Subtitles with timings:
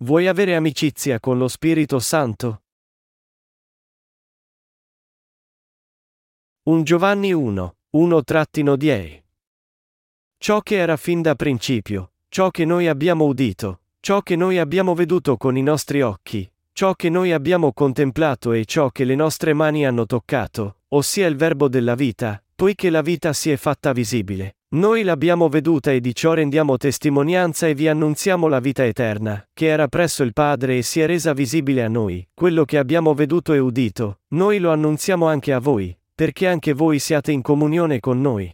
[0.00, 2.64] Vuoi avere amicizia con lo Spirito Santo?
[6.64, 9.22] 1 Giovanni 1, 1-10
[10.36, 14.94] Ciò che era fin da principio, ciò che noi abbiamo udito, ciò che noi abbiamo
[14.94, 19.54] veduto con i nostri occhi, ciò che noi abbiamo contemplato e ciò che le nostre
[19.54, 24.55] mani hanno toccato, ossia il verbo della vita, poiché la vita si è fatta visibile.
[24.68, 29.66] Noi l'abbiamo veduta e di ciò rendiamo testimonianza e vi annunziamo la vita eterna, che
[29.66, 33.52] era presso il Padre e si è resa visibile a noi, quello che abbiamo veduto
[33.52, 38.20] e udito, noi lo annunziamo anche a voi, perché anche voi siate in comunione con
[38.20, 38.52] noi.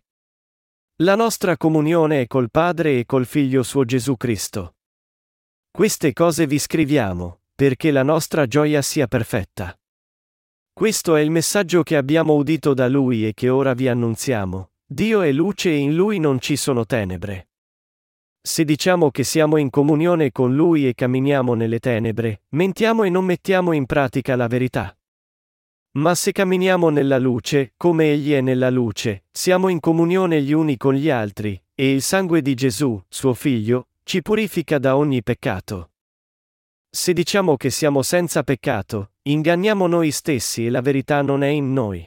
[0.96, 4.74] La nostra comunione è col Padre e col Figlio suo Gesù Cristo.
[5.70, 9.74] Queste cose vi scriviamo, perché la nostra gioia sia perfetta.
[10.74, 14.71] Questo è il messaggio che abbiamo udito da Lui e che ora vi annunziamo.
[14.92, 17.48] Dio è luce e in Lui non ci sono tenebre.
[18.42, 23.25] Se diciamo che siamo in comunione con Lui e camminiamo nelle tenebre, mentiamo e non
[23.25, 24.94] mettiamo in pratica la verità.
[25.92, 30.77] Ma se camminiamo nella luce, come Egli è nella luce, siamo in comunione gli uni
[30.77, 35.92] con gli altri, e il sangue di Gesù, suo Figlio, ci purifica da ogni peccato.
[36.91, 41.72] Se diciamo che siamo senza peccato, inganniamo noi stessi e la verità non è in
[41.72, 42.06] noi.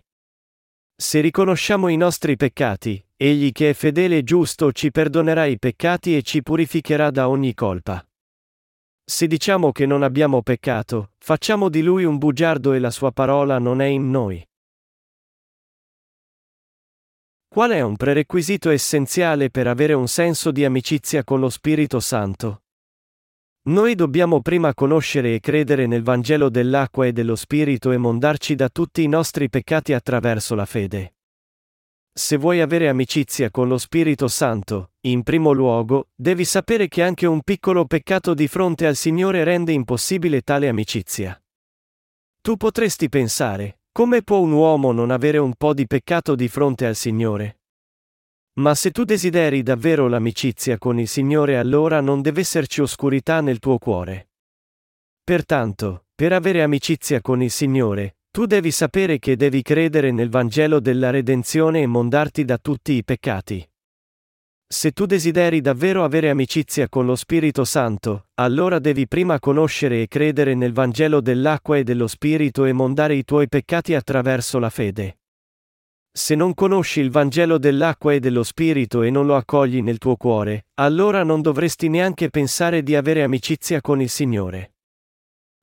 [0.97, 6.15] Se riconosciamo i nostri peccati, Egli che è fedele e giusto ci perdonerà i peccati
[6.15, 8.05] e ci purificherà da ogni colpa.
[9.03, 13.59] Se diciamo che non abbiamo peccato, facciamo di lui un bugiardo e la sua parola
[13.59, 14.45] non è in noi.
[17.47, 22.64] Qual è un prerequisito essenziale per avere un senso di amicizia con lo Spirito Santo?
[23.67, 28.69] Noi dobbiamo prima conoscere e credere nel Vangelo dell'acqua e dello Spirito e mondarci da
[28.69, 31.15] tutti i nostri peccati attraverso la fede.
[32.13, 37.25] Se vuoi avere amicizia con lo Spirito Santo, in primo luogo, devi sapere che anche
[37.25, 41.37] un piccolo peccato di fronte al Signore rende impossibile tale amicizia.
[42.41, 46.85] Tu potresti pensare, come può un uomo non avere un po' di peccato di fronte
[46.85, 47.61] al Signore?
[48.57, 53.59] Ma se tu desideri davvero l'amicizia con il Signore allora non deve esserci oscurità nel
[53.59, 54.29] tuo cuore.
[55.23, 60.79] Pertanto, per avere amicizia con il Signore, tu devi sapere che devi credere nel Vangelo
[60.79, 63.67] della redenzione e mondarti da tutti i peccati.
[64.67, 70.07] Se tu desideri davvero avere amicizia con lo Spirito Santo, allora devi prima conoscere e
[70.07, 75.17] credere nel Vangelo dell'acqua e dello Spirito e mondare i tuoi peccati attraverso la fede.
[76.17, 80.15] Se non conosci il Vangelo dell'acqua e dello Spirito e non lo accogli nel tuo
[80.15, 84.75] cuore, allora non dovresti neanche pensare di avere amicizia con il Signore.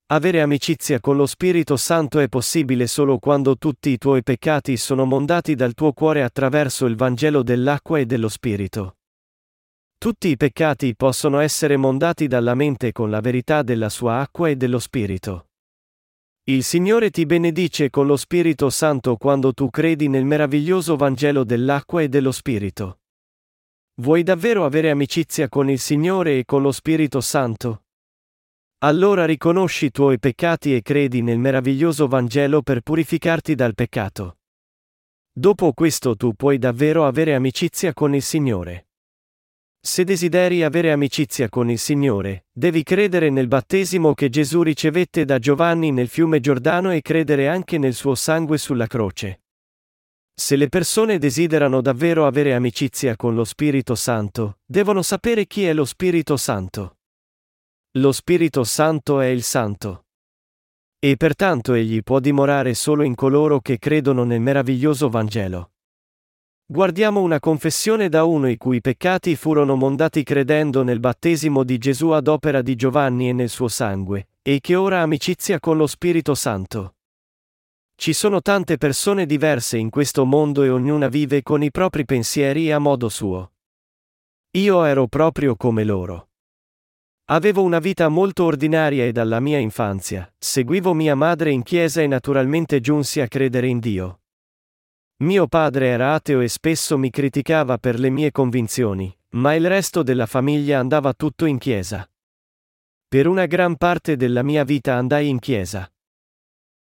[0.09, 5.07] Avere amicizia con lo Spirito Santo è possibile solo quando tutti i tuoi peccati sono
[5.07, 8.97] mondati dal tuo cuore attraverso il Vangelo dell'acqua e dello Spirito.
[9.97, 14.57] Tutti i peccati possono essere mondati dalla mente con la verità della sua acqua e
[14.57, 15.47] dello Spirito.
[16.47, 22.03] Il Signore ti benedice con lo Spirito Santo quando tu credi nel meraviglioso Vangelo dell'acqua
[22.03, 22.99] e dello Spirito.
[24.01, 27.85] Vuoi davvero avere amicizia con il Signore e con lo Spirito Santo?
[28.79, 34.39] Allora riconosci i tuoi peccati e credi nel meraviglioso Vangelo per purificarti dal peccato.
[35.31, 38.89] Dopo questo tu puoi davvero avere amicizia con il Signore.
[39.85, 45.41] Se desideri avere amicizia con il Signore, devi credere nel battesimo che Gesù ricevette da
[45.41, 49.41] Giovanni nel fiume Giordano e credere anche nel suo sangue sulla croce.
[50.33, 55.73] Se le persone desiderano davvero avere amicizia con lo Spirito Santo, devono sapere chi è
[55.73, 56.99] lo Spirito Santo.
[57.99, 60.05] Lo Spirito Santo è il Santo.
[61.01, 65.72] E pertanto egli può dimorare solo in coloro che credono nel meraviglioso Vangelo.
[66.73, 72.09] Guardiamo una confessione da uno i cui peccati furono mondati credendo nel battesimo di Gesù
[72.09, 75.87] ad opera di Giovanni e nel suo sangue, e che ora ha amicizia con lo
[75.87, 76.95] Spirito Santo.
[77.95, 82.73] Ci sono tante persone diverse in questo mondo e ognuna vive con i propri pensieri
[82.73, 83.53] a modo suo.
[84.53, 86.31] Io ero proprio come loro.
[87.27, 92.07] Avevo una vita molto ordinaria e dalla mia infanzia, seguivo mia madre in chiesa e
[92.07, 94.22] naturalmente giunsi a credere in Dio.
[95.19, 100.03] Mio padre era ateo e spesso mi criticava per le mie convinzioni, ma il resto
[100.03, 102.09] della famiglia andava tutto in chiesa.
[103.09, 105.87] Per una gran parte della mia vita andai in chiesa.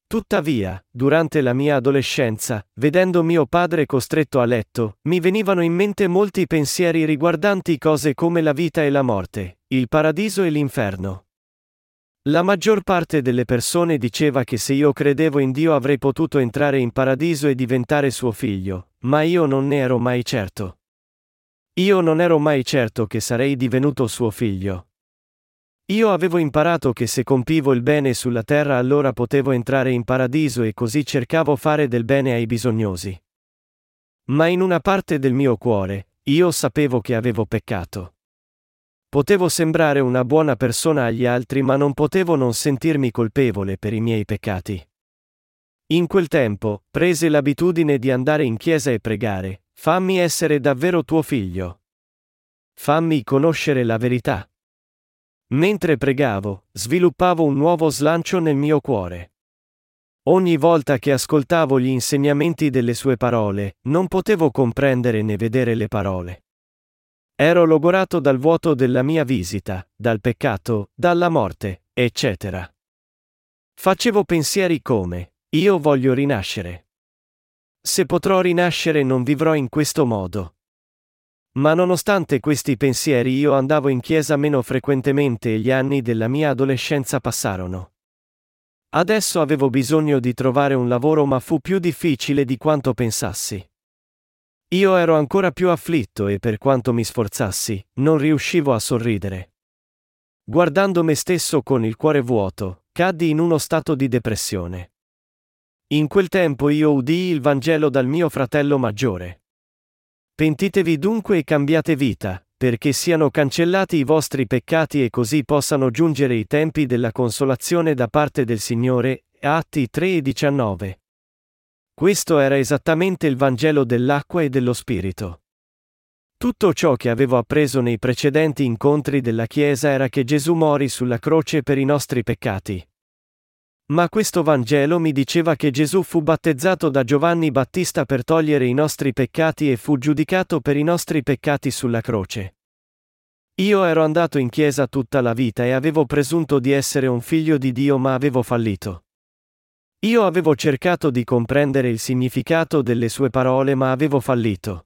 [0.07, 6.07] Tuttavia, durante la mia adolescenza, vedendo mio padre costretto a letto, mi venivano in mente
[6.07, 11.26] molti pensieri riguardanti cose come la vita e la morte, il paradiso e l'inferno.
[12.27, 16.77] La maggior parte delle persone diceva che se io credevo in Dio avrei potuto entrare
[16.77, 20.79] in paradiso e diventare suo figlio, ma io non ne ero mai certo.
[21.75, 24.87] Io non ero mai certo che sarei divenuto suo figlio.
[25.85, 30.63] Io avevo imparato che se compivo il bene sulla terra allora potevo entrare in paradiso
[30.63, 33.17] e così cercavo fare del bene ai bisognosi.
[34.31, 38.16] Ma in una parte del mio cuore, io sapevo che avevo peccato.
[39.09, 44.01] Potevo sembrare una buona persona agli altri ma non potevo non sentirmi colpevole per i
[44.01, 44.85] miei peccati.
[45.87, 51.21] In quel tempo, prese l'abitudine di andare in chiesa e pregare, fammi essere davvero tuo
[51.21, 51.83] figlio.
[52.73, 54.49] Fammi conoscere la verità.
[55.51, 59.31] Mentre pregavo, sviluppavo un nuovo slancio nel mio cuore.
[60.23, 65.87] Ogni volta che ascoltavo gli insegnamenti delle sue parole, non potevo comprendere né vedere le
[65.87, 66.46] parole.
[67.39, 72.67] Ero logorato dal vuoto della mia visita, dal peccato, dalla morte, eccetera.
[73.75, 76.87] Facevo pensieri come, io voglio rinascere.
[77.79, 80.55] Se potrò rinascere non vivrò in questo modo.
[81.57, 86.49] Ma nonostante questi pensieri io andavo in chiesa meno frequentemente e gli anni della mia
[86.49, 87.91] adolescenza passarono.
[88.95, 93.63] Adesso avevo bisogno di trovare un lavoro ma fu più difficile di quanto pensassi.
[94.71, 99.53] Io ero ancora più afflitto e per quanto mi sforzassi, non riuscivo a sorridere.
[100.43, 104.91] Guardando me stesso con il cuore vuoto, caddi in uno stato di depressione.
[105.93, 109.43] In quel tempo io udii il Vangelo dal mio fratello maggiore.
[110.35, 116.35] Pentitevi dunque e cambiate vita, perché siano cancellati i vostri peccati e così possano giungere
[116.35, 119.27] i tempi della consolazione da parte del Signore.
[119.39, 120.99] Atti 3 e 19.
[121.99, 125.41] Questo era esattamente il Vangelo dell'acqua e dello Spirito.
[126.37, 131.17] Tutto ciò che avevo appreso nei precedenti incontri della Chiesa era che Gesù morì sulla
[131.17, 132.87] croce per i nostri peccati.
[133.93, 138.75] Ma questo Vangelo mi diceva che Gesù fu battezzato da Giovanni Battista per togliere i
[138.75, 142.57] nostri peccati e fu giudicato per i nostri peccati sulla croce.
[143.55, 147.57] Io ero andato in chiesa tutta la vita e avevo presunto di essere un figlio
[147.57, 149.01] di Dio ma avevo fallito.
[150.01, 154.85] Io avevo cercato di comprendere il significato delle sue parole ma avevo fallito.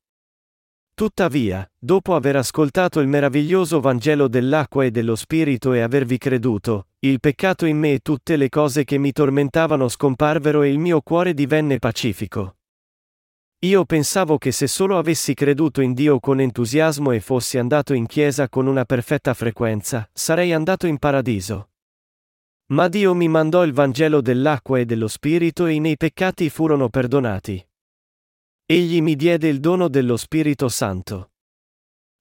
[0.93, 7.19] Tuttavia, dopo aver ascoltato il meraviglioso Vangelo dell'acqua e dello Spirito e avervi creduto, il
[7.19, 11.33] peccato in me e tutte le cose che mi tormentavano scomparvero e il mio cuore
[11.33, 12.55] divenne pacifico.
[13.63, 18.05] Io pensavo che se solo avessi creduto in Dio con entusiasmo e fossi andato in
[18.05, 21.70] chiesa con una perfetta frequenza, sarei andato in paradiso.
[22.71, 26.89] Ma Dio mi mandò il Vangelo dell'acqua e dello Spirito e i miei peccati furono
[26.89, 27.65] perdonati.
[28.65, 31.31] Egli mi diede il dono dello Spirito Santo.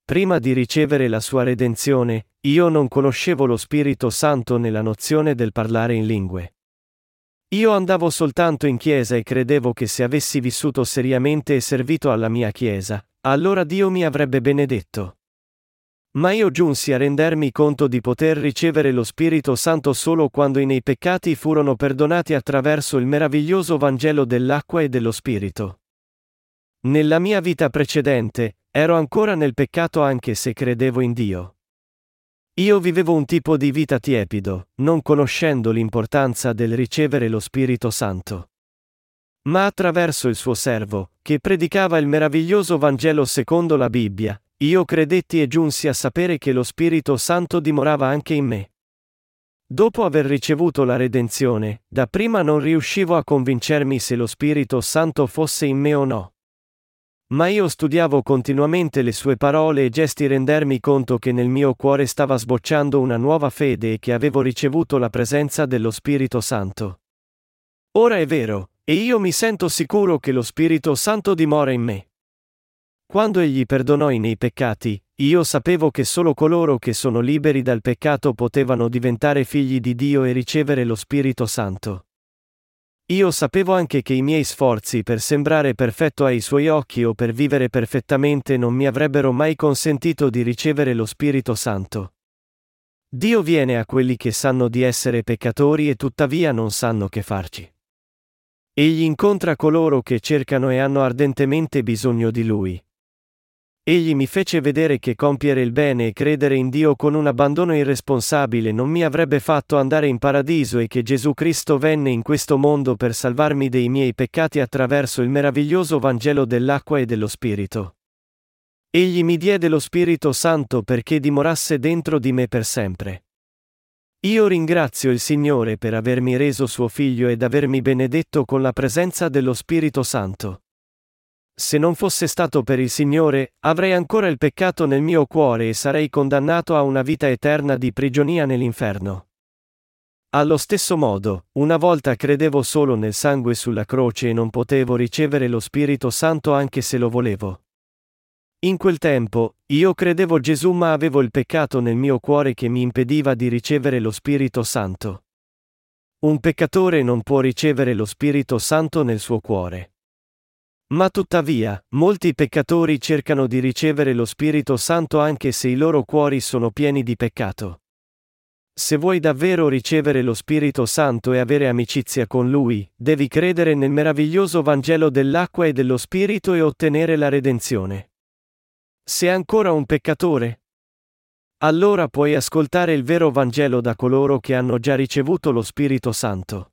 [0.05, 5.53] Prima di ricevere la sua redenzione, io non conoscevo lo Spirito Santo nella nozione del
[5.53, 6.55] parlare in lingue.
[7.51, 12.29] Io andavo soltanto in chiesa e credevo che se avessi vissuto seriamente e servito alla
[12.29, 15.20] mia chiesa, allora Dio mi avrebbe benedetto.
[16.13, 20.67] Ma io giunsi a rendermi conto di poter ricevere lo Spirito Santo solo quando i
[20.67, 25.83] miei peccati furono perdonati attraverso il meraviglioso Vangelo dell'acqua e dello Spirito.
[26.87, 31.57] Nella mia vita precedente, ero ancora nel peccato anche se credevo in Dio.
[32.55, 38.51] Io vivevo un tipo di vita tiepido, non conoscendo l'importanza del ricevere lo Spirito Santo.
[39.43, 45.41] Ma attraverso il suo servo, che predicava il meraviglioso Vangelo secondo la Bibbia, io credetti
[45.41, 48.73] e giunsi a sapere che lo Spirito Santo dimorava anche in me.
[49.65, 55.65] Dopo aver ricevuto la redenzione, dapprima non riuscivo a convincermi se lo Spirito Santo fosse
[55.65, 56.35] in me o no.
[57.29, 62.05] Ma io studiavo continuamente le sue parole e gesti rendermi conto che nel mio cuore
[62.05, 67.01] stava sbocciando una nuova fede e che avevo ricevuto la presenza dello Spirito Santo.
[67.93, 72.10] Ora è vero, e io mi sento sicuro che lo Spirito Santo dimora in me.
[73.11, 77.81] Quando egli perdonò i miei peccati, io sapevo che solo coloro che sono liberi dal
[77.81, 82.07] peccato potevano diventare figli di Dio e ricevere lo Spirito Santo.
[83.07, 87.33] Io sapevo anche che i miei sforzi per sembrare perfetto ai suoi occhi o per
[87.33, 92.13] vivere perfettamente non mi avrebbero mai consentito di ricevere lo Spirito Santo.
[93.09, 97.69] Dio viene a quelli che sanno di essere peccatori e tuttavia non sanno che farci.
[98.73, 102.81] Egli incontra coloro che cercano e hanno ardentemente bisogno di Lui.
[103.83, 107.75] Egli mi fece vedere che compiere il bene e credere in Dio con un abbandono
[107.75, 112.59] irresponsabile non mi avrebbe fatto andare in paradiso e che Gesù Cristo venne in questo
[112.59, 117.95] mondo per salvarmi dei miei peccati attraverso il meraviglioso Vangelo dell'acqua e dello Spirito.
[118.91, 123.25] Egli mi diede lo Spirito Santo perché dimorasse dentro di me per sempre.
[124.27, 129.31] Io ringrazio il Signore per avermi reso suo figlio ed avermi benedetto con la presenza
[129.31, 130.65] dello Spirito Santo.
[131.61, 135.75] Se non fosse stato per il Signore, avrei ancora il peccato nel mio cuore e
[135.75, 139.27] sarei condannato a una vita eterna di prigionia nell'inferno.
[140.31, 145.49] Allo stesso modo, una volta credevo solo nel sangue sulla croce e non potevo ricevere
[145.49, 147.65] lo Spirito Santo anche se lo volevo.
[148.61, 152.81] In quel tempo, io credevo Gesù ma avevo il peccato nel mio cuore che mi
[152.81, 155.25] impediva di ricevere lo Spirito Santo.
[156.21, 159.91] Un peccatore non può ricevere lo Spirito Santo nel suo cuore.
[160.93, 166.41] Ma tuttavia, molti peccatori cercano di ricevere lo Spirito Santo anche se i loro cuori
[166.41, 167.83] sono pieni di peccato.
[168.75, 173.91] Se vuoi davvero ricevere lo Spirito Santo e avere amicizia con Lui, devi credere nel
[173.91, 178.11] meraviglioso Vangelo dell'acqua e dello Spirito e ottenere la redenzione.
[179.05, 180.63] Sei ancora un peccatore?
[181.59, 186.70] Allora puoi ascoltare il vero Vangelo da coloro che hanno già ricevuto lo Spirito Santo.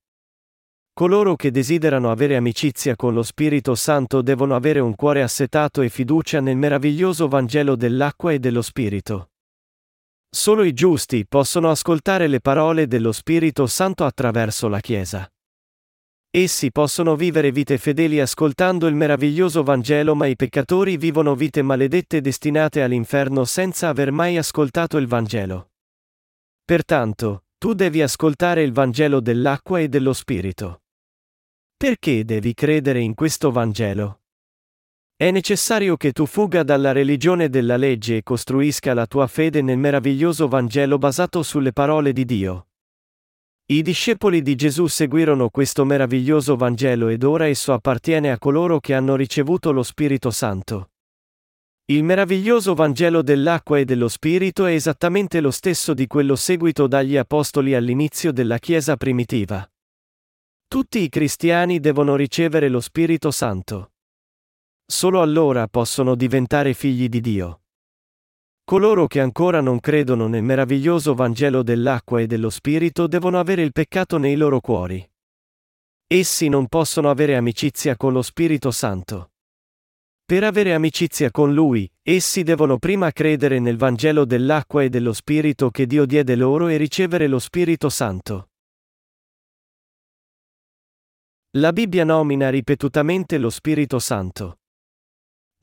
[0.98, 5.90] Coloro che desiderano avere amicizia con lo Spirito Santo devono avere un cuore assetato e
[5.90, 9.30] fiducia nel meraviglioso Vangelo dell'acqua e dello Spirito.
[10.28, 15.32] Solo i giusti possono ascoltare le parole dello Spirito Santo attraverso la Chiesa.
[16.32, 22.22] Essi possono vivere vite fedeli ascoltando il meraviglioso Vangelo, ma i peccatori vivono vite maledette
[22.22, 25.74] destinate all'inferno senza aver mai ascoltato il Vangelo.
[26.66, 30.82] Pertanto, tu devi ascoltare il Vangelo dell'acqua e dello Spirito.
[31.78, 34.22] Perché devi credere in questo Vangelo?
[35.16, 39.78] È necessario che tu fuga dalla religione della legge e costruisca la tua fede nel
[39.78, 42.70] meraviglioso Vangelo basato sulle parole di Dio.
[43.68, 48.96] I discepoli di Gesù seguirono questo meraviglioso Vangelo ed ora esso appartiene a coloro che
[48.96, 50.90] hanno ricevuto lo Spirito Santo.
[51.86, 57.18] Il meraviglioso Vangelo dell'acqua e dello Spirito è esattamente lo stesso di quello seguito dagli
[57.18, 59.70] Apostoli all'inizio della Chiesa primitiva.
[60.70, 63.94] Tutti i cristiani devono ricevere lo Spirito Santo.
[64.86, 67.62] Solo allora possono diventare figli di Dio.
[68.66, 73.72] Coloro che ancora non credono nel meraviglioso Vangelo dell'acqua e dello Spirito devono avere il
[73.72, 75.10] peccato nei loro cuori.
[76.06, 79.32] Essi non possono avere amicizia con lo Spirito Santo.
[80.26, 85.70] Per avere amicizia con Lui, essi devono prima credere nel Vangelo dell'acqua e dello Spirito
[85.70, 88.50] che Dio diede loro e ricevere lo Spirito Santo.
[91.52, 94.60] La Bibbia nomina ripetutamente lo Spirito Santo.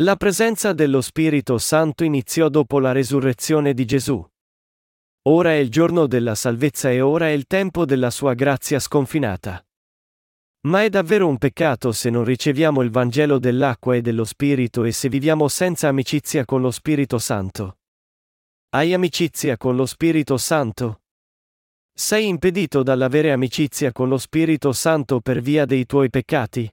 [0.03, 4.27] La presenza dello Spirito Santo iniziò dopo la resurrezione di Gesù.
[5.29, 9.63] Ora è il giorno della salvezza e ora è il tempo della sua grazia sconfinata.
[10.63, 14.91] Ma è davvero un peccato se non riceviamo il Vangelo dell'acqua e dello Spirito e
[14.91, 17.77] se viviamo senza amicizia con lo Spirito Santo.
[18.71, 21.04] Hai amicizia con lo Spirito Santo?
[21.97, 26.69] Sei impedito dall'avere amicizia con lo Spirito Santo per via dei tuoi peccati?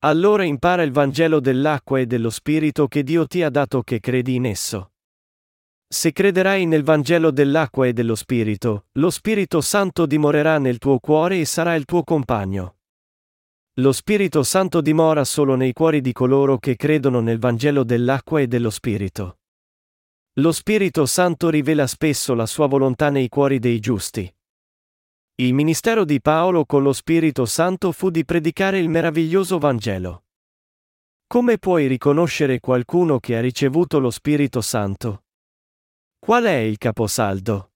[0.00, 4.34] Allora impara il Vangelo dell'acqua e dello Spirito che Dio ti ha dato che credi
[4.34, 4.92] in esso.
[5.88, 11.40] Se crederai nel Vangelo dell'acqua e dello Spirito, lo Spirito Santo dimorerà nel tuo cuore
[11.40, 12.76] e sarà il tuo compagno.
[13.80, 18.46] Lo Spirito Santo dimora solo nei cuori di coloro che credono nel Vangelo dell'acqua e
[18.46, 19.39] dello Spirito.
[20.40, 24.34] Lo Spirito Santo rivela spesso la sua volontà nei cuori dei giusti.
[25.34, 30.24] Il ministero di Paolo con lo Spirito Santo fu di predicare il meraviglioso Vangelo.
[31.26, 35.24] Come puoi riconoscere qualcuno che ha ricevuto lo Spirito Santo?
[36.18, 37.72] Qual è il caposaldo?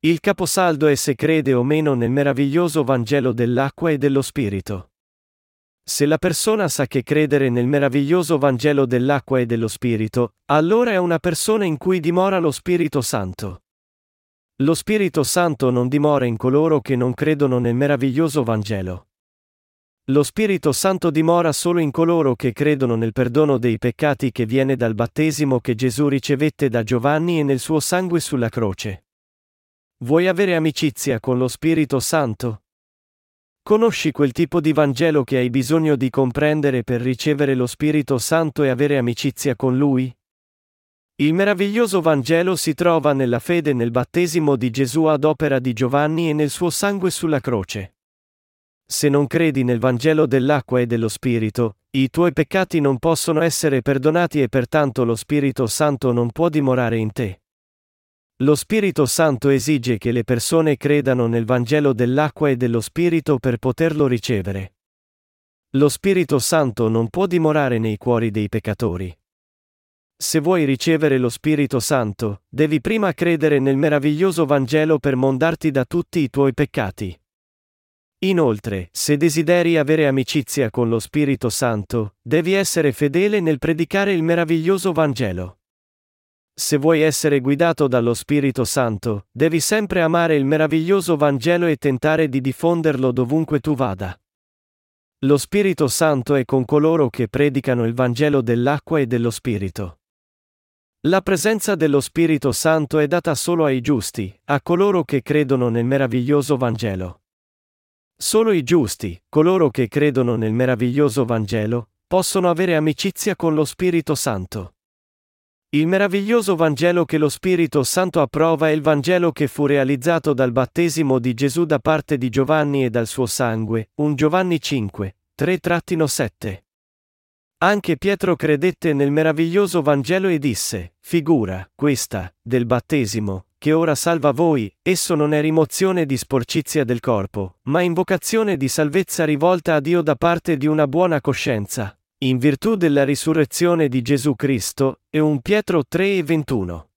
[0.00, 4.91] Il caposaldo è se crede o meno nel meraviglioso Vangelo dell'acqua e dello Spirito.
[5.84, 10.96] Se la persona sa che credere nel meraviglioso Vangelo dell'acqua e dello Spirito, allora è
[10.96, 13.62] una persona in cui dimora lo Spirito Santo.
[14.62, 19.08] Lo Spirito Santo non dimora in coloro che non credono nel meraviglioso Vangelo.
[20.06, 24.76] Lo Spirito Santo dimora solo in coloro che credono nel perdono dei peccati che viene
[24.76, 29.06] dal battesimo che Gesù ricevette da Giovanni e nel suo sangue sulla croce.
[30.04, 32.61] Vuoi avere amicizia con lo Spirito Santo?
[33.64, 38.64] Conosci quel tipo di Vangelo che hai bisogno di comprendere per ricevere lo Spirito Santo
[38.64, 40.12] e avere amicizia con Lui?
[41.16, 46.28] Il meraviglioso Vangelo si trova nella fede nel battesimo di Gesù ad opera di Giovanni
[46.28, 47.94] e nel suo sangue sulla croce.
[48.84, 53.80] Se non credi nel Vangelo dell'acqua e dello Spirito, i tuoi peccati non possono essere
[53.80, 57.41] perdonati e pertanto lo Spirito Santo non può dimorare in te.
[58.42, 63.58] Lo Spirito Santo esige che le persone credano nel Vangelo dell'acqua e dello Spirito per
[63.58, 64.74] poterlo ricevere.
[65.76, 69.16] Lo Spirito Santo non può dimorare nei cuori dei peccatori.
[70.16, 75.84] Se vuoi ricevere lo Spirito Santo, devi prima credere nel meraviglioso Vangelo per mondarti da
[75.84, 77.16] tutti i tuoi peccati.
[78.24, 84.24] Inoltre, se desideri avere amicizia con lo Spirito Santo, devi essere fedele nel predicare il
[84.24, 85.58] meraviglioso Vangelo.
[86.54, 92.28] Se vuoi essere guidato dallo Spirito Santo, devi sempre amare il meraviglioso Vangelo e tentare
[92.28, 94.14] di diffonderlo dovunque tu vada.
[95.24, 100.00] Lo Spirito Santo è con coloro che predicano il Vangelo dell'acqua e dello Spirito.
[101.06, 105.86] La presenza dello Spirito Santo è data solo ai giusti, a coloro che credono nel
[105.86, 107.22] meraviglioso Vangelo.
[108.14, 114.14] Solo i giusti, coloro che credono nel meraviglioso Vangelo, possono avere amicizia con lo Spirito
[114.14, 114.74] Santo.
[115.74, 120.52] Il meraviglioso Vangelo che lo Spirito Santo approva è il Vangelo che fu realizzato dal
[120.52, 126.62] battesimo di Gesù da parte di Giovanni e dal suo sangue, 1 Giovanni 5, 3-7.
[127.56, 134.30] Anche Pietro credette nel meraviglioso Vangelo e disse, figura, questa, del battesimo, che ora salva
[134.30, 139.80] voi, esso non è rimozione di sporcizia del corpo, ma invocazione di salvezza rivolta a
[139.80, 145.18] Dio da parte di una buona coscienza, in virtù della risurrezione di Gesù Cristo, e
[145.18, 146.88] 1 Pietro 3 e 21.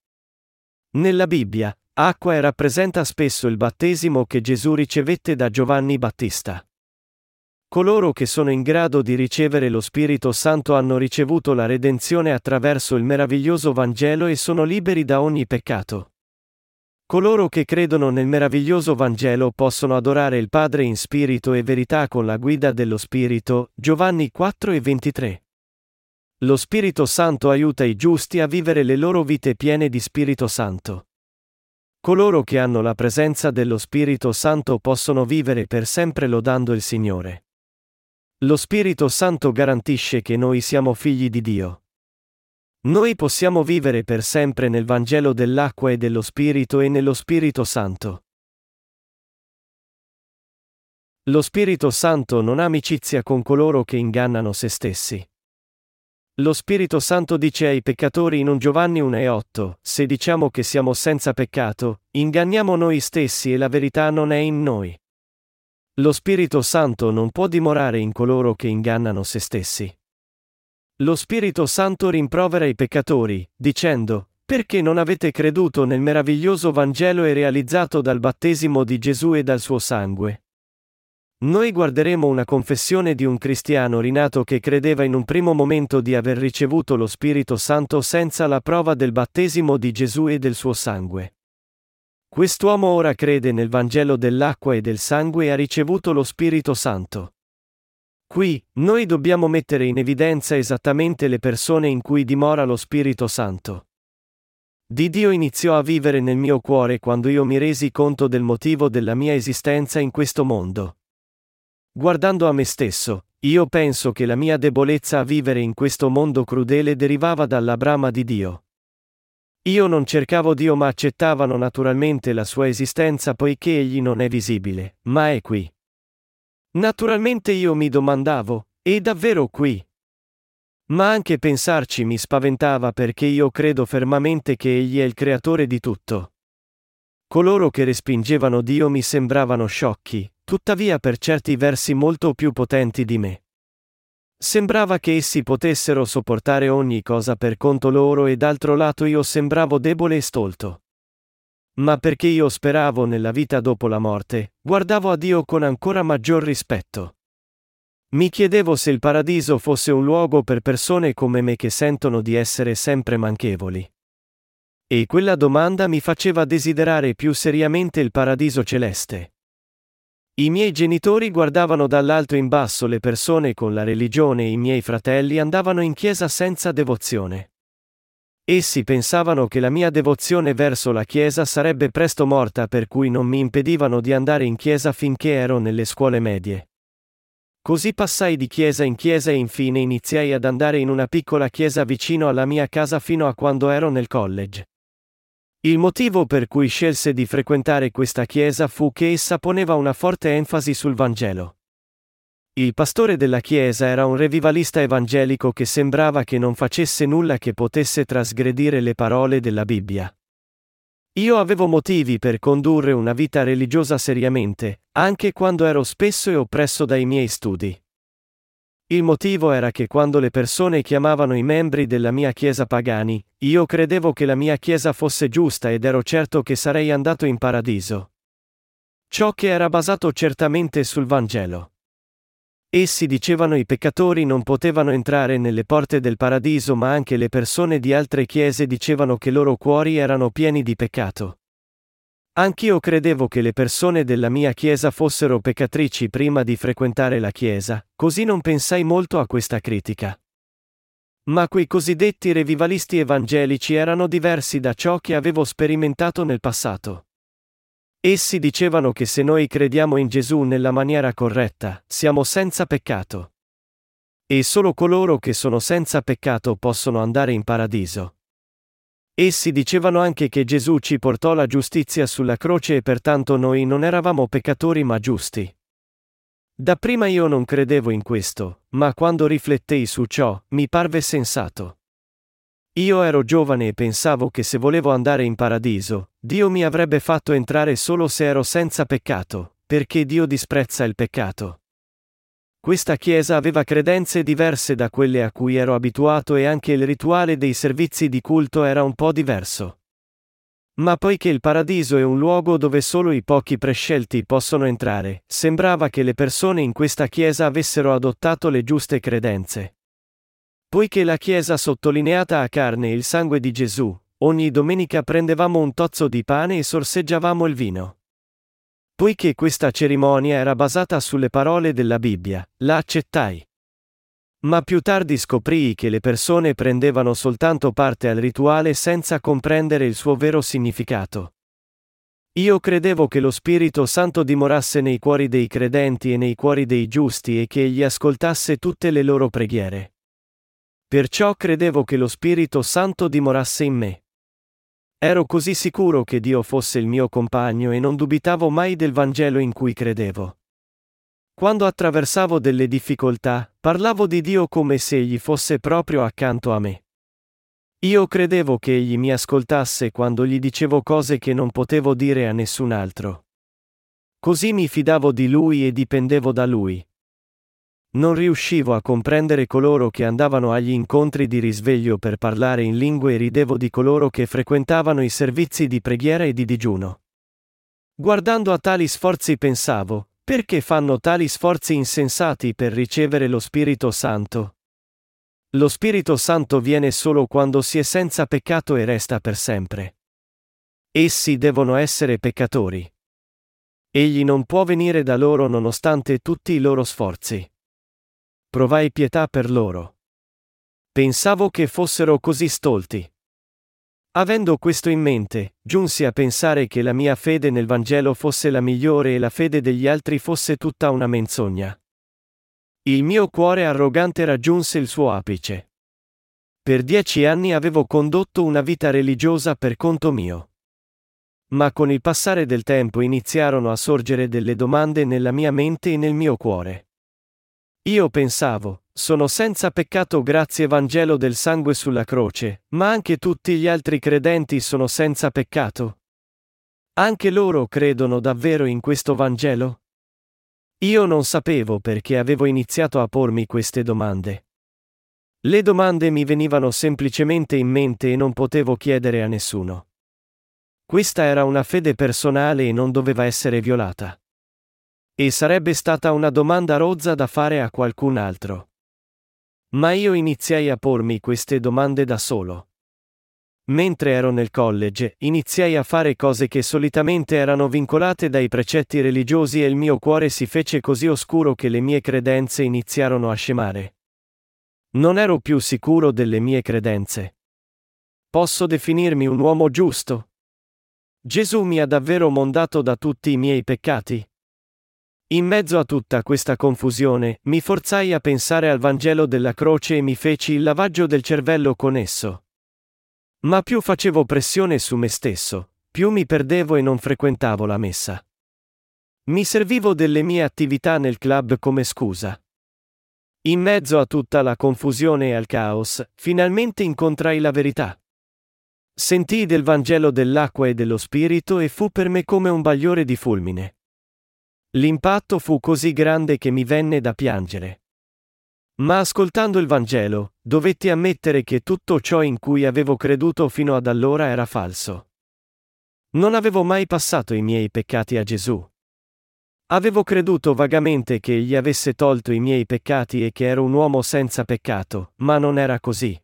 [0.91, 6.63] Nella Bibbia, acqua rappresenta spesso il battesimo che Gesù ricevette da Giovanni Battista.
[7.67, 12.95] Coloro che sono in grado di ricevere lo Spirito Santo hanno ricevuto la redenzione attraverso
[12.95, 16.11] il meraviglioso Vangelo e sono liberi da ogni peccato.
[17.07, 22.25] Coloro che credono nel meraviglioso Vangelo possono adorare il Padre in spirito e verità con
[22.25, 25.43] la guida dello Spirito, Giovanni 4 e 23.
[26.39, 31.09] Lo Spirito Santo aiuta i giusti a vivere le loro vite piene di Spirito Santo.
[31.99, 37.45] Coloro che hanno la presenza dello Spirito Santo possono vivere per sempre lodando il Signore.
[38.39, 41.84] Lo Spirito Santo garantisce che noi siamo figli di Dio.
[42.85, 48.25] Noi possiamo vivere per sempre nel Vangelo dell'acqua e dello Spirito e nello Spirito Santo.
[51.23, 55.27] Lo Spirito Santo non ha amicizia con coloro che ingannano se stessi.
[56.41, 60.61] Lo Spirito Santo dice ai peccatori in un Giovanni 1 e 8, se diciamo che
[60.61, 64.95] siamo senza peccato, inganniamo noi stessi e la verità non è in noi.
[66.01, 69.91] Lo Spirito Santo non può dimorare in coloro che ingannano se stessi.
[70.99, 77.33] Lo Spirito Santo rimprovera i peccatori, dicendo, perché non avete creduto nel meraviglioso Vangelo e
[77.33, 80.43] realizzato dal battesimo di Gesù e dal suo sangue?
[81.39, 86.15] Noi guarderemo una confessione di un cristiano rinato che credeva in un primo momento di
[86.15, 90.71] aver ricevuto lo Spirito Santo senza la prova del battesimo di Gesù e del suo
[90.71, 91.35] sangue.
[92.29, 97.34] Quest'uomo ora crede nel Vangelo dell'acqua e del sangue e ha ricevuto lo Spirito Santo.
[98.27, 103.87] Qui, noi dobbiamo mettere in evidenza esattamente le persone in cui dimora lo Spirito Santo.
[104.87, 108.89] Di Dio iniziò a vivere nel mio cuore quando io mi resi conto del motivo
[108.89, 110.97] della mia esistenza in questo mondo.
[111.91, 116.43] Guardando a me stesso, io penso che la mia debolezza a vivere in questo mondo
[116.43, 118.63] crudele derivava dalla brama di Dio.
[119.63, 124.97] Io non cercavo Dio ma accettavano naturalmente la sua esistenza poiché egli non è visibile,
[125.03, 125.71] ma è qui.
[126.75, 129.81] Naturalmente io mi domandavo, è davvero qui?
[130.87, 135.79] Ma anche pensarci mi spaventava perché io credo fermamente che Egli è il creatore di
[135.79, 136.33] tutto.
[137.27, 143.17] Coloro che respingevano Dio mi sembravano sciocchi, tuttavia per certi versi molto più potenti di
[143.17, 143.43] me.
[144.37, 149.79] Sembrava che essi potessero sopportare ogni cosa per conto loro e d'altro lato io sembravo
[149.79, 150.81] debole e stolto.
[151.77, 156.41] Ma perché io speravo nella vita dopo la morte, guardavo a Dio con ancora maggior
[156.41, 157.17] rispetto.
[158.15, 162.35] Mi chiedevo se il paradiso fosse un luogo per persone come me che sentono di
[162.35, 163.85] essere sempre manchevoli.
[164.87, 169.33] E quella domanda mi faceva desiderare più seriamente il paradiso celeste.
[170.35, 174.81] I miei genitori guardavano dall'alto in basso le persone con la religione e i miei
[174.81, 177.54] fratelli andavano in chiesa senza devozione.
[178.47, 183.25] Essi pensavano che la mia devozione verso la Chiesa sarebbe presto morta per cui non
[183.25, 186.69] mi impedivano di andare in chiesa finché ero nelle scuole medie.
[187.59, 191.85] Così passai di chiesa in chiesa e infine iniziai ad andare in una piccola chiesa
[191.85, 194.67] vicino alla mia casa fino a quando ero nel college.
[195.61, 200.35] Il motivo per cui scelse di frequentare questa chiesa fu che essa poneva una forte
[200.35, 201.54] enfasi sul Vangelo.
[202.57, 207.53] Il pastore della chiesa era un revivalista evangelico che sembrava che non facesse nulla che
[207.53, 210.09] potesse trasgredire le parole della Bibbia.
[211.19, 216.85] Io avevo motivi per condurre una vita religiosa seriamente, anche quando ero spesso e oppresso
[216.85, 217.77] dai miei studi.
[218.87, 223.65] Il motivo era che quando le persone chiamavano i membri della mia chiesa pagani, io
[223.65, 228.11] credevo che la mia chiesa fosse giusta ed ero certo che sarei andato in paradiso.
[229.09, 231.71] Ciò che era basato certamente sul Vangelo.
[232.77, 237.79] Essi dicevano i peccatori non potevano entrare nelle porte del paradiso ma anche le persone
[237.79, 241.39] di altre chiese dicevano che loro cuori erano pieni di peccato.
[242.33, 247.81] Anch'io credevo che le persone della mia chiesa fossero peccatrici prima di frequentare la chiesa,
[247.95, 250.19] così non pensai molto a questa critica.
[251.29, 257.05] Ma quei cosiddetti revivalisti evangelici erano diversi da ciò che avevo sperimentato nel passato.
[258.07, 263.31] Essi dicevano che se noi crediamo in Gesù nella maniera corretta, siamo senza peccato.
[264.27, 268.17] E solo coloro che sono senza peccato possono andare in paradiso.
[269.15, 273.83] Essi dicevano anche che Gesù ci portò la giustizia sulla croce e pertanto noi non
[273.83, 275.51] eravamo peccatori ma giusti.
[276.53, 281.79] Dapprima io non credevo in questo, ma quando riflettei su ciò, mi parve sensato.
[282.73, 287.33] Io ero giovane e pensavo che se volevo andare in paradiso, Dio mi avrebbe fatto
[287.33, 291.59] entrare solo se ero senza peccato, perché Dio disprezza il peccato.
[292.59, 297.37] Questa chiesa aveva credenze diverse da quelle a cui ero abituato e anche il rituale
[297.37, 299.81] dei servizi di culto era un po' diverso.
[300.79, 305.89] Ma poiché il paradiso è un luogo dove solo i pochi prescelti possono entrare, sembrava
[305.89, 309.75] che le persone in questa chiesa avessero adottato le giuste credenze.
[310.67, 316.07] Poiché la Chiesa sottolineata a carne il sangue di Gesù, ogni domenica prendevamo un tozzo
[316.07, 317.97] di pane e sorseggiavamo il vino.
[318.95, 323.45] Poiché questa cerimonia era basata sulle parole della Bibbia, la accettai.
[324.45, 329.95] Ma più tardi scoprii che le persone prendevano soltanto parte al rituale senza comprendere il
[329.95, 331.33] suo vero significato.
[332.37, 336.87] Io credevo che lo Spirito Santo dimorasse nei cuori dei credenti e nei cuori dei
[336.87, 339.95] giusti e che egli ascoltasse tutte le loro preghiere.
[340.87, 344.04] Perciò credevo che lo Spirito Santo dimorasse in me.
[344.97, 349.39] Ero così sicuro che Dio fosse il mio compagno e non dubitavo mai del Vangelo
[349.39, 350.37] in cui credevo.
[351.33, 356.85] Quando attraversavo delle difficoltà, parlavo di Dio come se egli fosse proprio accanto a me.
[357.79, 362.31] Io credevo che egli mi ascoltasse quando gli dicevo cose che non potevo dire a
[362.31, 363.25] nessun altro.
[364.17, 366.83] Così mi fidavo di lui e dipendevo da lui.
[367.95, 373.13] Non riuscivo a comprendere coloro che andavano agli incontri di risveglio per parlare in lingue
[373.13, 377.03] e ridevo di coloro che frequentavano i servizi di preghiera e di digiuno.
[377.95, 384.57] Guardando a tali sforzi pensavo, perché fanno tali sforzi insensati per ricevere lo Spirito Santo?
[385.51, 389.95] Lo Spirito Santo viene solo quando si è senza peccato e resta per sempre.
[390.91, 392.91] Essi devono essere peccatori.
[393.89, 397.49] Egli non può venire da loro nonostante tutti i loro sforzi
[398.55, 399.97] provai pietà per loro.
[400.89, 403.05] Pensavo che fossero così stolti.
[404.11, 408.61] Avendo questo in mente, giunsi a pensare che la mia fede nel Vangelo fosse la
[408.61, 411.77] migliore e la fede degli altri fosse tutta una menzogna.
[412.83, 415.71] Il mio cuore arrogante raggiunse il suo apice.
[416.63, 420.51] Per dieci anni avevo condotto una vita religiosa per conto mio.
[421.47, 425.97] Ma con il passare del tempo iniziarono a sorgere delle domande nella mia mente e
[425.97, 426.85] nel mio cuore.
[427.87, 433.67] Io pensavo, sono senza peccato grazie Vangelo del sangue sulla croce, ma anche tutti gli
[433.67, 435.99] altri credenti sono senza peccato?
[436.93, 439.81] Anche loro credono davvero in questo Vangelo?
[440.79, 444.47] Io non sapevo perché avevo iniziato a pormi queste domande.
[445.41, 449.89] Le domande mi venivano semplicemente in mente e non potevo chiedere a nessuno.
[450.83, 454.19] Questa era una fede personale e non doveva essere violata.
[455.17, 458.71] E sarebbe stata una domanda rozza da fare a qualcun altro.
[459.69, 462.67] Ma io iniziai a pormi queste domande da solo.
[463.67, 469.63] Mentre ero nel college, iniziai a fare cose che solitamente erano vincolate dai precetti religiosi
[469.63, 473.95] e il mio cuore si fece così oscuro che le mie credenze iniziarono a scemare.
[474.97, 477.37] Non ero più sicuro delle mie credenze.
[478.29, 480.31] Posso definirmi un uomo giusto?
[481.21, 484.27] Gesù mi ha davvero mondato da tutti i miei peccati?
[485.35, 490.01] In mezzo a tutta questa confusione, mi forzai a pensare al Vangelo della croce e
[490.01, 492.45] mi feci il lavaggio del cervello con esso.
[493.41, 498.25] Ma più facevo pressione su me stesso, più mi perdevo e non frequentavo la messa.
[499.25, 502.41] Mi servivo delle mie attività nel club come scusa.
[503.47, 507.99] In mezzo a tutta la confusione e al caos, finalmente incontrai la verità.
[508.93, 513.17] Sentii del Vangelo dell'acqua e dello Spirito e fu per me come un bagliore di
[513.17, 513.75] fulmine.
[514.75, 517.83] L'impatto fu così grande che mi venne da piangere.
[518.81, 523.87] Ma ascoltando il Vangelo, dovetti ammettere che tutto ciò in cui avevo creduto fino ad
[523.87, 525.11] allora era falso.
[526.15, 528.69] Non avevo mai passato i miei peccati a Gesù.
[529.67, 534.01] Avevo creduto vagamente che egli avesse tolto i miei peccati e che ero un uomo
[534.01, 536.21] senza peccato, ma non era così.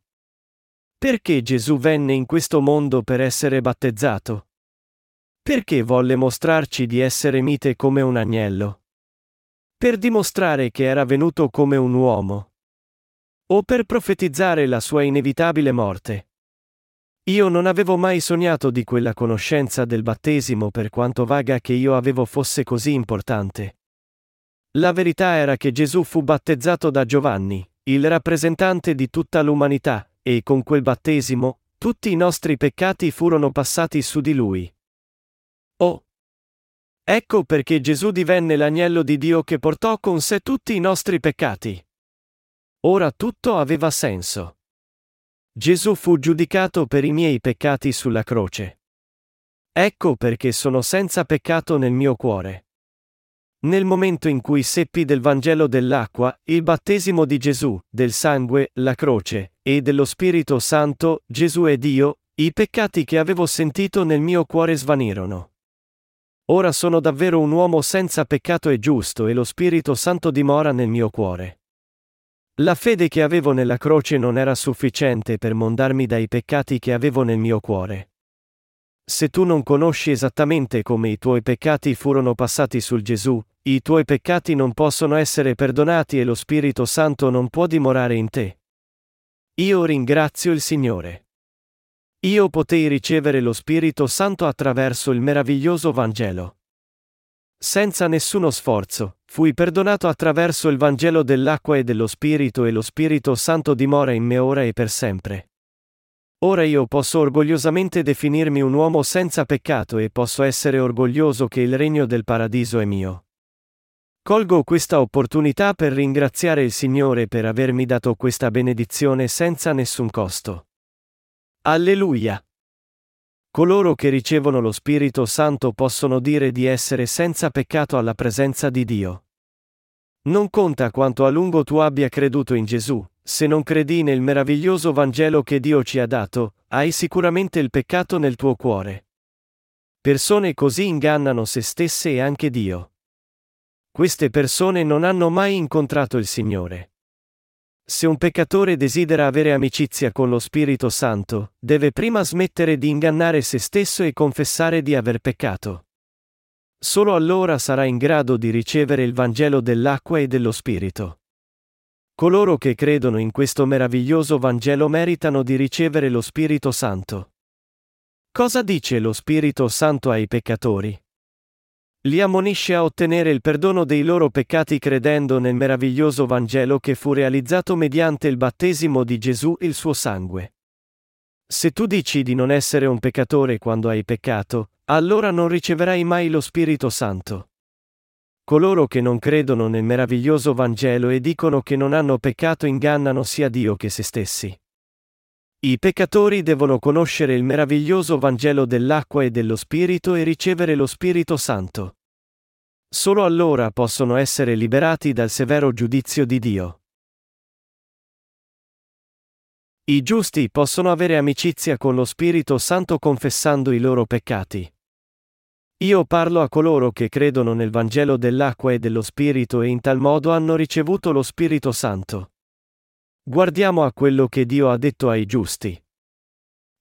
[0.98, 4.48] Perché Gesù venne in questo mondo per essere battezzato?
[5.44, 8.84] Perché volle mostrarci di essere mite come un agnello?
[9.76, 12.52] Per dimostrare che era venuto come un uomo?
[13.48, 16.28] O per profetizzare la sua inevitabile morte?
[17.32, 21.96] Io non avevo mai sognato di quella conoscenza del battesimo per quanto vaga che io
[21.96, 23.80] avevo fosse così importante.
[24.78, 30.44] La verità era che Gesù fu battezzato da Giovanni, il rappresentante di tutta l'umanità, e
[30.44, 34.72] con quel battesimo, tutti i nostri peccati furono passati su di lui.
[37.14, 41.86] Ecco perché Gesù divenne l'agnello di Dio che portò con sé tutti i nostri peccati.
[42.86, 44.60] Ora tutto aveva senso.
[45.52, 48.80] Gesù fu giudicato per i miei peccati sulla croce.
[49.74, 52.68] Ecco perché sono senza peccato nel mio cuore.
[53.66, 58.96] Nel momento in cui seppi del Vangelo dell'acqua, il battesimo di Gesù, del sangue, la
[58.96, 64.46] croce, e dello Spirito Santo, Gesù è Dio, i peccati che avevo sentito nel mio
[64.46, 65.51] cuore svanirono.
[66.52, 70.90] Ora sono davvero un uomo senza peccato e giusto e lo Spirito Santo dimora nel
[70.90, 71.62] mio cuore.
[72.56, 77.24] La fede che avevo nella croce non era sufficiente per mondarmi dai peccati che avevo
[77.24, 78.10] nel mio cuore.
[79.06, 84.04] Se tu non conosci esattamente come i tuoi peccati furono passati sul Gesù, i tuoi
[84.04, 88.60] peccati non possono essere perdonati e lo Spirito Santo non può dimorare in te.
[89.62, 91.28] Io ringrazio il Signore.
[92.24, 96.58] Io potei ricevere lo Spirito Santo attraverso il meraviglioso Vangelo.
[97.58, 103.34] Senza nessuno sforzo, fui perdonato attraverso il Vangelo dell'acqua e dello Spirito e lo Spirito
[103.34, 105.50] Santo dimora in me ora e per sempre.
[106.46, 111.76] Ora io posso orgogliosamente definirmi un uomo senza peccato e posso essere orgoglioso che il
[111.76, 113.26] regno del paradiso è mio.
[114.22, 120.68] Colgo questa opportunità per ringraziare il Signore per avermi dato questa benedizione senza nessun costo.
[121.64, 122.44] Alleluia!
[123.52, 128.84] Coloro che ricevono lo Spirito Santo possono dire di essere senza peccato alla presenza di
[128.84, 129.26] Dio.
[130.24, 134.92] Non conta quanto a lungo tu abbia creduto in Gesù, se non credi nel meraviglioso
[134.92, 139.06] Vangelo che Dio ci ha dato, hai sicuramente il peccato nel tuo cuore.
[140.02, 142.94] Persone così ingannano se stesse e anche Dio.
[143.92, 146.91] Queste persone non hanno mai incontrato il Signore.
[147.92, 153.42] Se un peccatore desidera avere amicizia con lo Spirito Santo, deve prima smettere di ingannare
[153.42, 155.88] se stesso e confessare di aver peccato.
[156.80, 161.20] Solo allora sarà in grado di ricevere il Vangelo dell'acqua e dello Spirito.
[162.16, 167.34] Coloro che credono in questo meraviglioso Vangelo meritano di ricevere lo Spirito Santo.
[168.32, 170.98] Cosa dice lo Spirito Santo ai peccatori?
[172.06, 177.14] Li ammonisce a ottenere il perdono dei loro peccati credendo nel meraviglioso Vangelo che fu
[177.14, 180.54] realizzato mediante il battesimo di Gesù il suo sangue.
[181.46, 186.30] Se tu dici di non essere un peccatore quando hai peccato, allora non riceverai mai
[186.30, 187.50] lo Spirito Santo.
[188.44, 193.48] Coloro che non credono nel meraviglioso Vangelo e dicono che non hanno peccato ingannano sia
[193.48, 194.60] Dio che se stessi.
[195.64, 201.38] I peccatori devono conoscere il meraviglioso Vangelo dell'acqua e dello Spirito e ricevere lo Spirito
[201.38, 201.98] Santo.
[202.90, 206.82] Solo allora possono essere liberati dal severo giudizio di Dio.
[209.84, 214.68] I giusti possono avere amicizia con lo Spirito Santo confessando i loro peccati.
[215.84, 220.00] Io parlo a coloro che credono nel Vangelo dell'acqua e dello Spirito e in tal
[220.00, 222.31] modo hanno ricevuto lo Spirito Santo.
[223.24, 225.80] Guardiamo a quello che Dio ha detto ai giusti.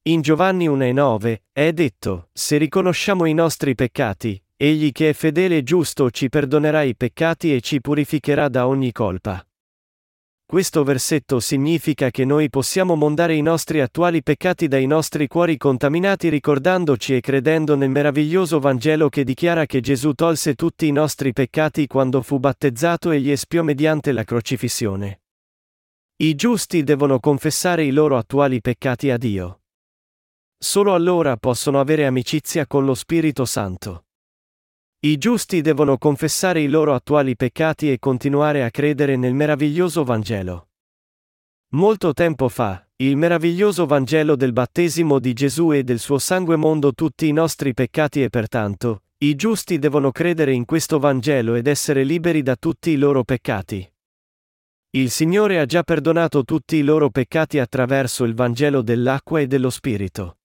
[0.04, 5.62] In Giovanni 1,9 è detto: Se riconosciamo i nostri peccati, egli che è fedele e
[5.62, 9.46] giusto ci perdonerà i peccati e ci purificherà da ogni colpa.
[10.46, 16.30] Questo versetto significa che noi possiamo mondare i nostri attuali peccati dai nostri cuori contaminati
[16.30, 21.86] ricordandoci e credendo nel meraviglioso Vangelo che dichiara che Gesù tolse tutti i nostri peccati
[21.86, 25.20] quando fu battezzato e li espiò mediante la crocifissione.
[26.22, 29.62] I giusti devono confessare i loro attuali peccati a Dio.
[30.58, 34.04] Solo allora possono avere amicizia con lo Spirito Santo.
[34.98, 40.68] I giusti devono confessare i loro attuali peccati e continuare a credere nel meraviglioso Vangelo.
[41.68, 46.92] Molto tempo fa, il meraviglioso Vangelo del battesimo di Gesù e del suo sangue mondo
[46.92, 52.04] tutti i nostri peccati e pertanto, i giusti devono credere in questo Vangelo ed essere
[52.04, 53.90] liberi da tutti i loro peccati.
[54.92, 59.70] Il Signore ha già perdonato tutti i loro peccati attraverso il Vangelo dell'acqua e dello
[59.70, 60.38] Spirito.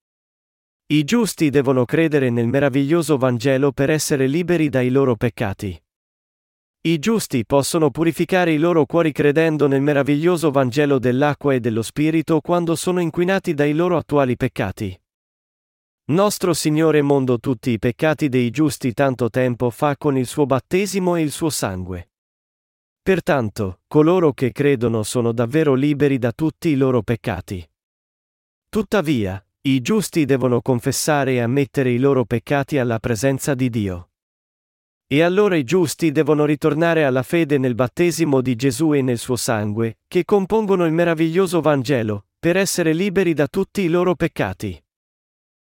[0.85, 5.81] I giusti devono credere nel meraviglioso Vangelo per essere liberi dai loro peccati.
[6.81, 12.39] I giusti possono purificare i loro cuori credendo nel meraviglioso Vangelo dell'acqua e dello Spirito
[12.39, 14.95] quando sono inquinati dai loro attuali peccati.
[16.09, 21.15] Nostro Signore mondò tutti i peccati dei giusti tanto tempo fa con il suo battesimo
[21.15, 22.09] e il suo sangue.
[23.05, 27.63] Pertanto, coloro che credono sono davvero liberi da tutti i loro peccati.
[28.67, 34.09] Tuttavia, i giusti devono confessare e ammettere i loro peccati alla presenza di Dio.
[35.05, 39.35] E allora i giusti devono ritornare alla fede nel battesimo di Gesù e nel suo
[39.35, 44.83] sangue, che compongono il meraviglioso Vangelo, per essere liberi da tutti i loro peccati.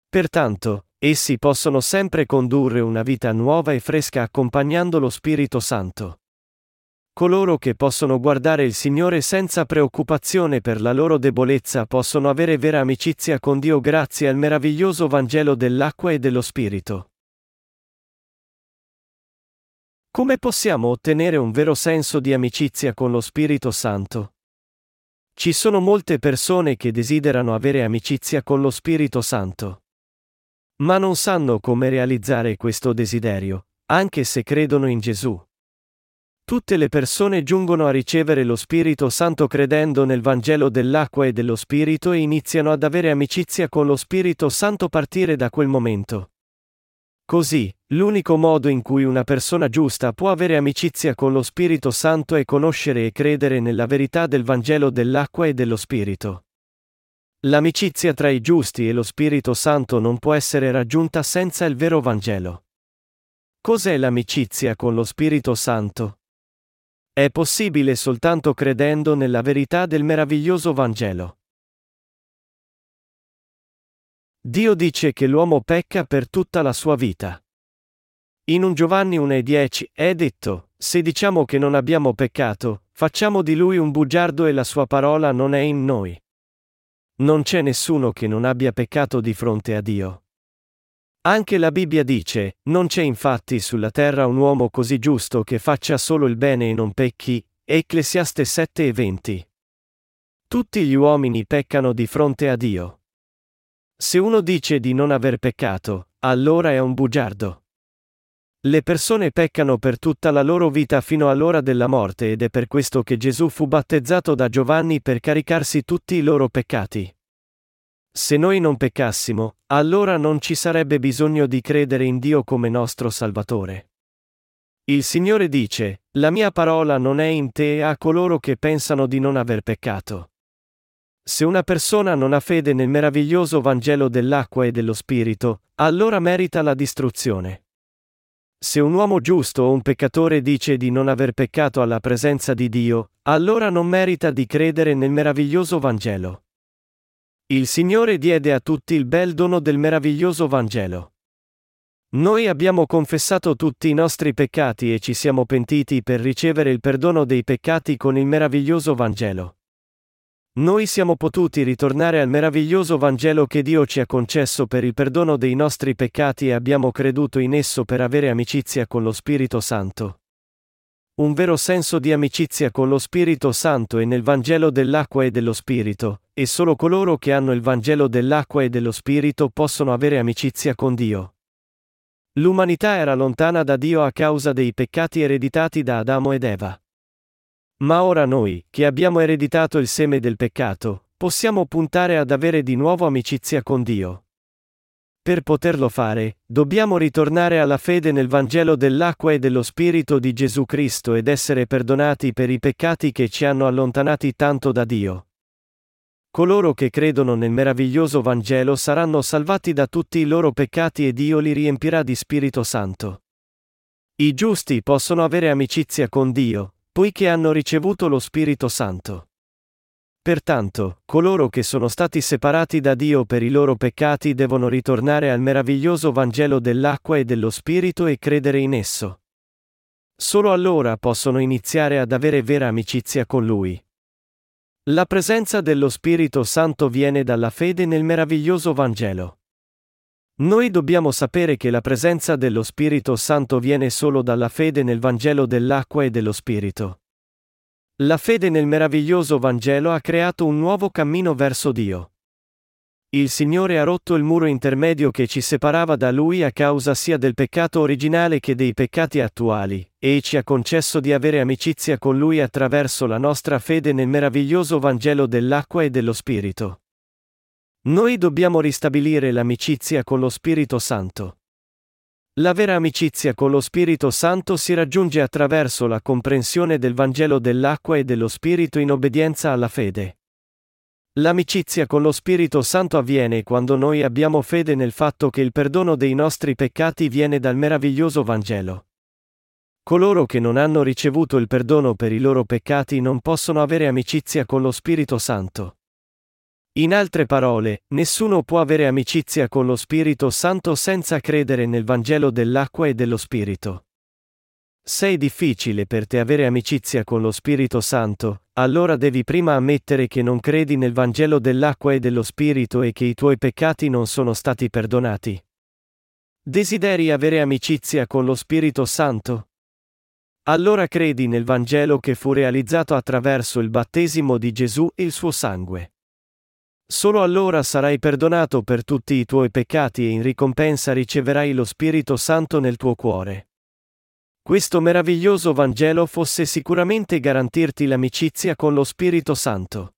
[0.08, 6.20] Pertanto, essi possono sempre condurre una vita nuova e fresca accompagnando lo Spirito Santo.
[7.16, 12.80] Coloro che possono guardare il Signore senza preoccupazione per la loro debolezza possono avere vera
[12.80, 17.10] amicizia con Dio grazie al meraviglioso Vangelo dell'acqua e dello Spirito.
[20.10, 24.34] Come possiamo ottenere un vero senso di amicizia con lo Spirito Santo?
[25.34, 29.84] Ci sono molte persone che desiderano avere amicizia con lo Spirito Santo.
[30.82, 35.40] Ma non sanno come realizzare questo desiderio, anche se credono in Gesù.
[36.46, 41.56] Tutte le persone giungono a ricevere lo Spirito Santo credendo nel Vangelo dell'acqua e dello
[41.56, 46.32] Spirito e iniziano ad avere amicizia con lo Spirito Santo partire da quel momento.
[47.24, 52.34] Così, l'unico modo in cui una persona giusta può avere amicizia con lo Spirito Santo
[52.34, 56.44] è conoscere e credere nella verità del Vangelo dell'acqua e dello Spirito.
[57.46, 62.02] L'amicizia tra i giusti e lo Spirito Santo non può essere raggiunta senza il vero
[62.02, 62.64] Vangelo.
[63.62, 66.18] Cos'è l'amicizia con lo Spirito Santo?
[67.16, 71.38] È possibile soltanto credendo nella verità del meraviglioso Vangelo.
[74.40, 77.40] Dio dice che l'uomo pecca per tutta la sua vita.
[78.46, 83.76] In un Giovanni 1,10 è detto, se diciamo che non abbiamo peccato, facciamo di lui
[83.76, 86.20] un bugiardo e la sua parola non è in noi.
[87.18, 90.23] Non c'è nessuno che non abbia peccato di fronte a Dio.
[91.26, 95.96] Anche la Bibbia dice, non c'è infatti sulla terra un uomo così giusto che faccia
[95.96, 99.48] solo il bene e non pecchi, Ecclesiaste 7 e 20.
[100.46, 103.00] Tutti gli uomini peccano di fronte a Dio.
[103.96, 107.62] Se uno dice di non aver peccato, allora è un bugiardo.
[108.60, 112.66] Le persone peccano per tutta la loro vita fino all'ora della morte ed è per
[112.66, 117.10] questo che Gesù fu battezzato da Giovanni per caricarsi tutti i loro peccati.
[118.16, 123.10] Se noi non peccassimo, allora non ci sarebbe bisogno di credere in Dio come nostro
[123.10, 123.88] Salvatore.
[124.84, 129.18] Il Signore dice, La mia parola non è in te a coloro che pensano di
[129.18, 130.30] non aver peccato.
[131.24, 136.62] Se una persona non ha fede nel meraviglioso Vangelo dell'acqua e dello Spirito, allora merita
[136.62, 137.64] la distruzione.
[138.56, 142.68] Se un uomo giusto o un peccatore dice di non aver peccato alla presenza di
[142.68, 146.42] Dio, allora non merita di credere nel meraviglioso Vangelo.
[147.48, 151.12] Il Signore diede a tutti il bel dono del meraviglioso Vangelo.
[152.14, 157.26] Noi abbiamo confessato tutti i nostri peccati e ci siamo pentiti per ricevere il perdono
[157.26, 159.58] dei peccati con il meraviglioso Vangelo.
[160.54, 165.36] Noi siamo potuti ritornare al meraviglioso Vangelo che Dio ci ha concesso per il perdono
[165.36, 170.20] dei nostri peccati e abbiamo creduto in esso per avere amicizia con lo Spirito Santo.
[171.16, 175.52] Un vero senso di amicizia con lo Spirito Santo è nel Vangelo dell'acqua e dello
[175.52, 180.74] Spirito, e solo coloro che hanno il Vangelo dell'acqua e dello Spirito possono avere amicizia
[180.74, 181.34] con Dio.
[182.40, 186.76] L'umanità era lontana da Dio a causa dei peccati ereditati da Adamo ed Eva.
[187.84, 192.74] Ma ora noi, che abbiamo ereditato il seme del peccato, possiamo puntare ad avere di
[192.74, 194.23] nuovo amicizia con Dio.
[195.24, 200.66] Per poterlo fare, dobbiamo ritornare alla fede nel Vangelo dell'acqua e dello Spirito di Gesù
[200.66, 205.28] Cristo ed essere perdonati per i peccati che ci hanno allontanati tanto da Dio.
[206.30, 211.38] Coloro che credono nel meraviglioso Vangelo saranno salvati da tutti i loro peccati e Dio
[211.38, 213.22] li riempirà di Spirito Santo.
[214.16, 219.28] I giusti possono avere amicizia con Dio, poiché hanno ricevuto lo Spirito Santo.
[220.24, 225.38] Pertanto, coloro che sono stati separati da Dio per i loro peccati devono ritornare al
[225.38, 229.20] meraviglioso Vangelo dell'acqua e dello Spirito e credere in esso.
[230.16, 233.78] Solo allora possono iniziare ad avere vera amicizia con Lui.
[234.84, 239.40] La presenza dello Spirito Santo viene dalla fede nel meraviglioso Vangelo.
[240.36, 245.44] Noi dobbiamo sapere che la presenza dello Spirito Santo viene solo dalla fede nel Vangelo
[245.44, 247.00] dell'acqua e dello Spirito.
[247.98, 252.14] La fede nel meraviglioso Vangelo ha creato un nuovo cammino verso Dio.
[253.10, 257.16] il Signore ha rotto il muro intermedio che ci separava da Lui a causa sia
[257.16, 262.18] del peccato originale che dei peccati attuali, e ci ha concesso di avere amicizia con
[262.18, 266.80] Lui attraverso la nostra fede nel meraviglioso Vangelo dell'acqua e dello Spirito.
[267.82, 271.36] Noi dobbiamo ristabilire l'amicizia con lo Spirito Santo.
[272.40, 277.96] La vera amicizia con lo Spirito Santo si raggiunge attraverso la comprensione del Vangelo dell'acqua
[277.96, 280.18] e dello Spirito in obbedienza alla fede.
[281.20, 285.94] L'amicizia con lo Spirito Santo avviene quando noi abbiamo fede nel fatto che il perdono
[285.94, 288.86] dei nostri peccati viene dal meraviglioso Vangelo.
[289.84, 294.44] Coloro che non hanno ricevuto il perdono per i loro peccati non possono avere amicizia
[294.44, 295.76] con lo Spirito Santo.
[296.76, 302.32] In altre parole, nessuno può avere amicizia con lo Spirito Santo senza credere nel Vangelo
[302.32, 303.84] dell'acqua e dello Spirito.
[304.82, 310.08] Se è difficile per te avere amicizia con lo Spirito Santo, allora devi prima ammettere
[310.08, 314.08] che non credi nel Vangelo dell'acqua e dello Spirito e che i tuoi peccati non
[314.08, 315.40] sono stati perdonati.
[316.42, 319.50] Desideri avere amicizia con lo Spirito Santo?
[320.48, 325.30] Allora credi nel Vangelo che fu realizzato attraverso il battesimo di Gesù e il suo
[325.30, 325.93] sangue.
[326.86, 332.16] Solo allora sarai perdonato per tutti i tuoi peccati e in ricompensa riceverai lo Spirito
[332.16, 333.48] Santo nel tuo cuore.
[334.42, 339.94] Questo meraviglioso Vangelo fosse sicuramente garantirti l'amicizia con lo Spirito Santo.